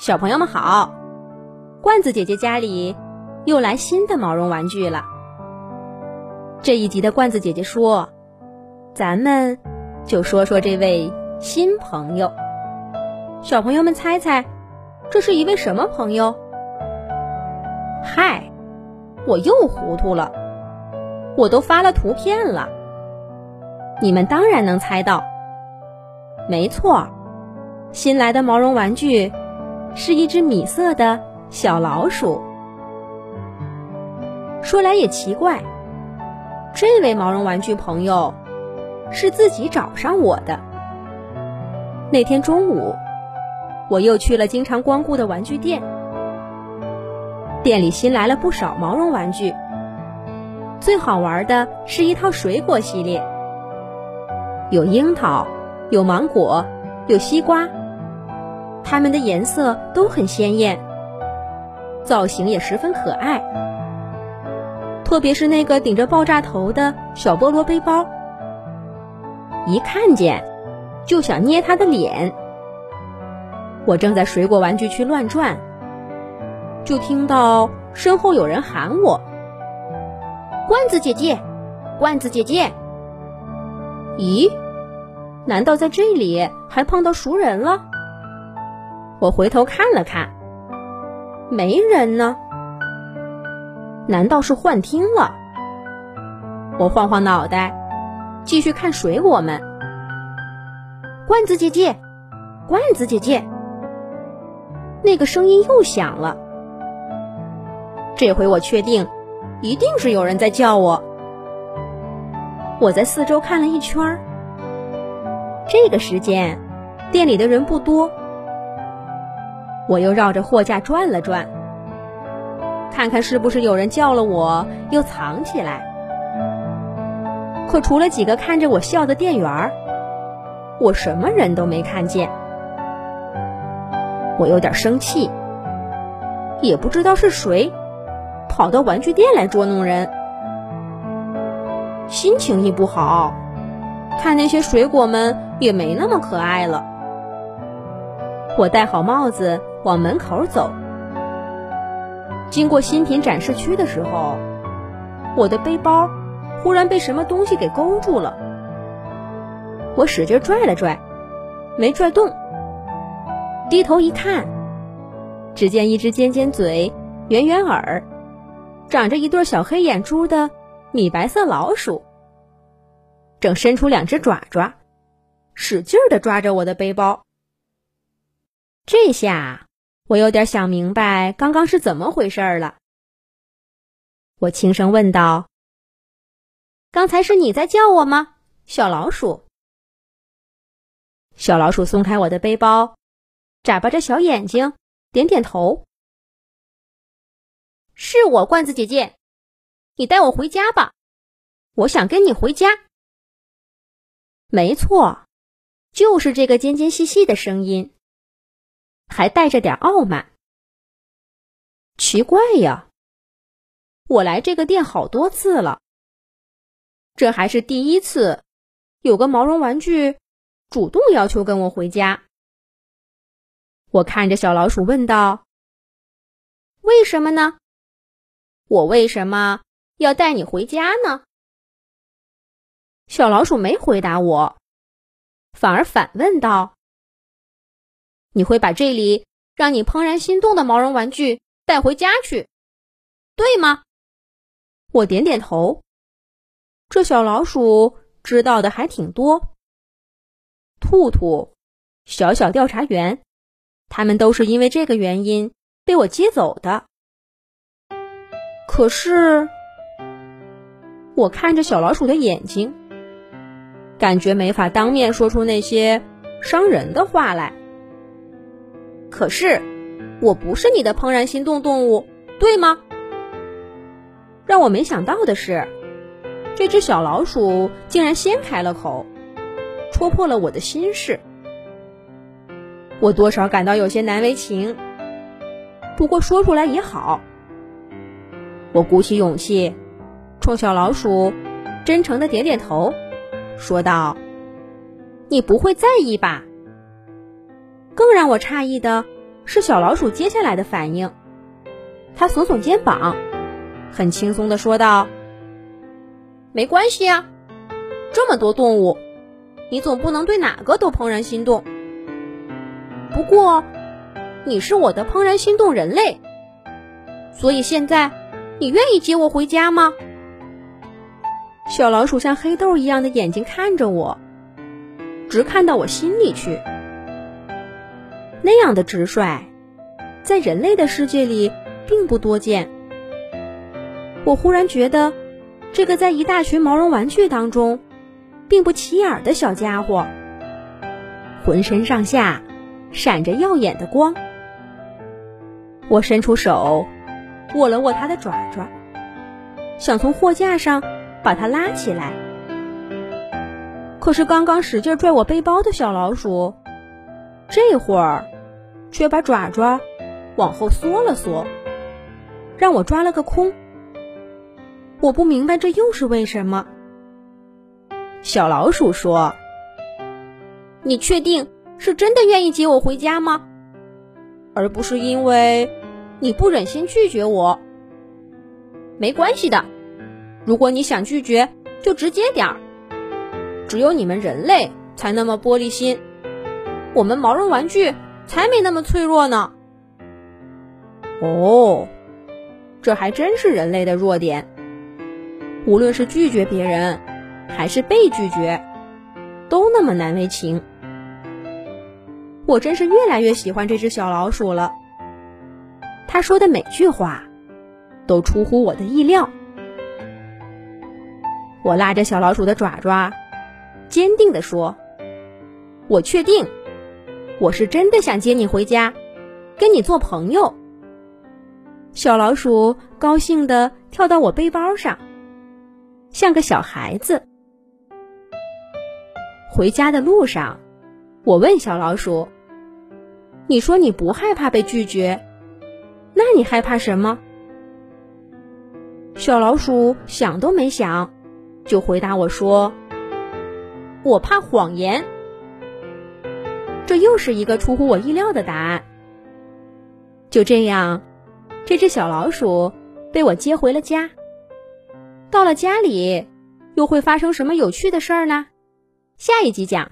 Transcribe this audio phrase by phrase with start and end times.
[0.00, 0.94] 小朋友们好，
[1.82, 2.96] 罐子姐姐家里
[3.44, 5.02] 又来新的毛绒玩具了。
[6.62, 8.08] 这一集的罐子姐姐说，
[8.94, 9.58] 咱们
[10.06, 12.32] 就说说这位新朋友。
[13.42, 14.46] 小朋友们猜猜，
[15.10, 16.34] 这是一位什么朋友？
[18.02, 18.50] 嗨，
[19.26, 20.32] 我又糊涂了，
[21.36, 22.70] 我都发了图片了，
[24.00, 25.22] 你们当然能猜到。
[26.48, 27.06] 没错，
[27.92, 29.30] 新来的毛绒玩具。
[29.94, 32.40] 是一只米色的小老鼠。
[34.62, 35.62] 说来也奇怪，
[36.74, 38.32] 这位毛绒玩具朋友
[39.10, 40.60] 是自己找上我的。
[42.12, 42.94] 那天中午，
[43.88, 45.82] 我又去了经常光顾的玩具店，
[47.62, 49.54] 店里新来了不少毛绒玩具。
[50.78, 53.22] 最好玩的是一套水果系列，
[54.70, 55.46] 有樱桃，
[55.90, 56.64] 有芒果，
[57.06, 57.68] 有西瓜。
[58.82, 60.78] 它们的颜色都很鲜艳，
[62.04, 63.42] 造型也十分可爱。
[65.04, 68.06] 特别是那个顶着爆炸头的小菠萝背包，
[69.66, 70.44] 一看见
[71.04, 72.32] 就想捏它的脸。
[73.86, 75.56] 我正在水果玩具区乱转，
[76.84, 79.20] 就听到身后有人喊我
[80.68, 81.40] ：“罐子姐姐，
[81.98, 82.70] 罐子姐姐！”
[84.16, 84.52] 咦，
[85.46, 87.89] 难道在这里还碰到熟人了？
[89.20, 90.30] 我回头看了看，
[91.50, 92.36] 没人呢。
[94.08, 95.34] 难道是幻听了？
[96.78, 97.74] 我晃晃脑袋，
[98.44, 99.60] 继续看水果们。
[101.26, 101.96] 罐子姐姐，
[102.66, 103.46] 罐子姐姐，
[105.04, 106.38] 那个声音又响了。
[108.16, 109.06] 这回我确定，
[109.60, 111.04] 一定是有人在叫我。
[112.80, 114.18] 我在四周看了一圈儿
[115.68, 116.58] 这个时间，
[117.12, 118.10] 店里的人不多。
[119.90, 121.48] 我又绕着货架转了转，
[122.92, 125.84] 看看是不是有人叫了我又藏起来。
[127.68, 129.72] 可除了几个看着我笑的店员
[130.78, 132.30] 我什么人都没看见。
[134.38, 135.28] 我有点生气，
[136.62, 137.72] 也不知道是谁
[138.48, 140.08] 跑到玩具店来捉弄人。
[142.06, 143.34] 心情一不好，
[144.20, 146.84] 看那些水果们也没那么可爱了。
[148.56, 149.60] 我戴好帽子。
[149.82, 150.70] 往门口走，
[152.50, 154.36] 经过新品展示区的时候，
[155.36, 156.08] 我的背包
[156.62, 158.36] 忽然被什么东西给勾住了。
[159.96, 161.00] 我使劲拽了拽，
[161.78, 162.30] 没拽动。
[163.70, 164.46] 低头一看，
[165.54, 166.92] 只见一只尖尖嘴、
[167.28, 168.02] 圆圆耳、
[168.88, 170.50] 长着一对小黑眼珠的
[170.92, 172.02] 米白色老鼠，
[173.40, 174.74] 正伸出两只爪爪，
[175.54, 177.22] 使劲的抓着我的背包。
[178.84, 179.68] 这下。
[180.10, 182.78] 我有点想明白刚刚是怎么回事了。
[184.40, 185.48] 我轻声问道
[186.90, 189.44] ：“刚才是你在叫我吗，小老鼠？”
[191.38, 192.96] 小老鼠松开我的背包，
[193.62, 194.72] 眨巴着小眼睛，
[195.12, 195.86] 点点头
[197.94, 199.14] ：“是我，罐子姐姐，
[199.94, 200.92] 你带我回家吧，
[201.76, 202.66] 我想跟你回家。”
[204.50, 205.24] 没错，
[205.92, 207.94] 就是这个尖尖细细的声音。
[209.10, 210.30] 还带着点傲慢。
[211.98, 212.88] 奇怪呀，
[214.08, 215.80] 我来这个店好多次了，
[217.14, 218.42] 这还是第一次
[219.02, 220.16] 有个毛绒玩具
[220.70, 222.22] 主动要求跟我回家。
[223.90, 225.44] 我看着小老鼠问道
[226.80, 227.58] ：“为什么呢？
[228.68, 229.60] 我为什么
[229.96, 231.24] 要带你回家呢？”
[233.08, 234.56] 小老鼠没回答我，
[235.52, 236.76] 反而反问道。
[238.32, 242.48] 你会把这里让你怦然心动的毛绒玩具带回家去，
[243.36, 243.82] 对吗？
[244.92, 245.82] 我点点头。
[246.88, 249.54] 这小老鼠知道的还挺多。
[250.80, 251.54] 兔兔、
[252.04, 253.20] 小小调查员，
[253.88, 255.52] 他们都是因为这个原因
[255.84, 256.86] 被我接走的。
[258.66, 259.48] 可是，
[261.14, 262.74] 我看着小老鼠的眼睛，
[263.98, 266.02] 感觉没法当面说出那些
[266.42, 267.59] 伤人的话来。
[269.10, 269.60] 可是，
[270.20, 272.06] 我不是你的怦然心动动物，
[272.38, 272.78] 对吗？
[274.46, 275.66] 让我没想到的是，
[276.56, 279.04] 这只小老鼠竟然先开了口，
[279.92, 281.20] 戳破了我的心事。
[283.00, 284.76] 我多少感到有些难为情，
[285.96, 287.20] 不过说出来也好。
[288.72, 289.74] 我鼓起勇气，
[290.40, 291.32] 冲小老鼠
[291.84, 292.92] 真诚的点点头，
[293.56, 294.16] 说道
[295.28, 296.44] ：“你不会在意吧？”
[297.94, 299.04] 更让我诧异的
[299.44, 301.10] 是小老鼠接下来的反应。
[302.16, 303.16] 它耸耸肩膀，
[303.92, 305.06] 很轻松的说道
[306.52, 307.26] ：“没关系啊，
[308.12, 308.98] 这么多动物，
[309.70, 311.64] 你总不能对哪个都怦然心动。
[313.12, 313.64] 不过，
[314.44, 316.20] 你是我的怦然心动人类，
[317.32, 318.10] 所以现在，
[318.58, 319.92] 你愿意接我回家吗？”
[321.68, 324.18] 小老鼠像黑豆一样的眼睛看着我，
[325.28, 326.58] 直看到我心里去。
[328.42, 329.44] 那样的直率，
[330.22, 331.52] 在人类的世界里
[331.86, 332.68] 并不多见。
[334.24, 335.12] 我忽然觉得，
[335.72, 337.80] 这个在一大群毛绒玩具当中，
[338.48, 340.06] 并不起眼的小家伙，
[341.44, 342.42] 浑身上下
[342.90, 344.14] 闪着耀眼的光。
[345.88, 346.86] 我伸出手，
[347.54, 348.68] 握了握它的爪爪，
[349.78, 350.82] 想从货架上
[351.22, 352.12] 把它拉起来。
[353.98, 356.54] 可是刚刚使劲拽我背包的小老鼠，
[357.50, 358.26] 这会儿。
[358.92, 359.80] 却把爪爪
[360.34, 361.46] 往后缩了缩，
[362.58, 363.52] 让我抓了个空。
[365.00, 366.66] 我不明白这又是为什么。
[368.22, 369.32] 小老鼠说
[370.82, 371.48] ：“你确定
[371.78, 373.46] 是真的愿意接我回家吗？
[374.54, 375.70] 而不是因为
[376.18, 377.60] 你不忍心拒绝我？
[378.98, 379.64] 没关系的，
[380.44, 381.48] 如果你想拒绝，
[381.80, 382.56] 就直接点儿。
[383.68, 386.00] 只有你们人类才那么玻璃心，
[386.94, 387.94] 我们毛绒玩具。”
[388.26, 389.50] 才没那么脆弱呢。
[391.20, 391.88] 哦，
[392.80, 394.46] 这还真是人类的弱点。
[395.66, 397.00] 无论是拒绝别人，
[397.48, 398.62] 还是被拒绝，
[399.48, 400.62] 都那么难为情。
[402.46, 404.70] 我真是越来越喜欢这只小老鼠了。
[406.06, 407.24] 他说的每句话，
[408.06, 409.28] 都出乎我的意料。
[411.64, 413.12] 我拉着小老鼠的爪爪，
[413.88, 414.76] 坚定地说
[415.88, 416.46] ：“我确定。”
[417.40, 418.92] 我是真的想接你回家，
[419.58, 420.54] 跟你做朋友。
[421.94, 424.98] 小老鼠高兴的跳到我背包上，
[426.10, 427.22] 像个小孩子。
[429.50, 430.60] 回家的路上，
[431.24, 432.28] 我问小老鼠
[433.48, 435.24] ：“你说你不害怕被拒绝，
[436.12, 437.18] 那你害怕什么？”
[439.16, 441.10] 小老鼠想都没想，
[441.64, 442.74] 就回答我说
[444.04, 445.02] ：“我怕谎言。”
[446.90, 448.82] 这又是一个出乎我意料的答案。
[450.28, 451.00] 就这样，
[451.64, 452.72] 这只小老鼠
[453.12, 454.10] 被我接回了家。
[455.30, 456.26] 到了家里，
[456.74, 458.48] 又会发生什么有趣的事儿呢？
[459.18, 459.88] 下一集讲。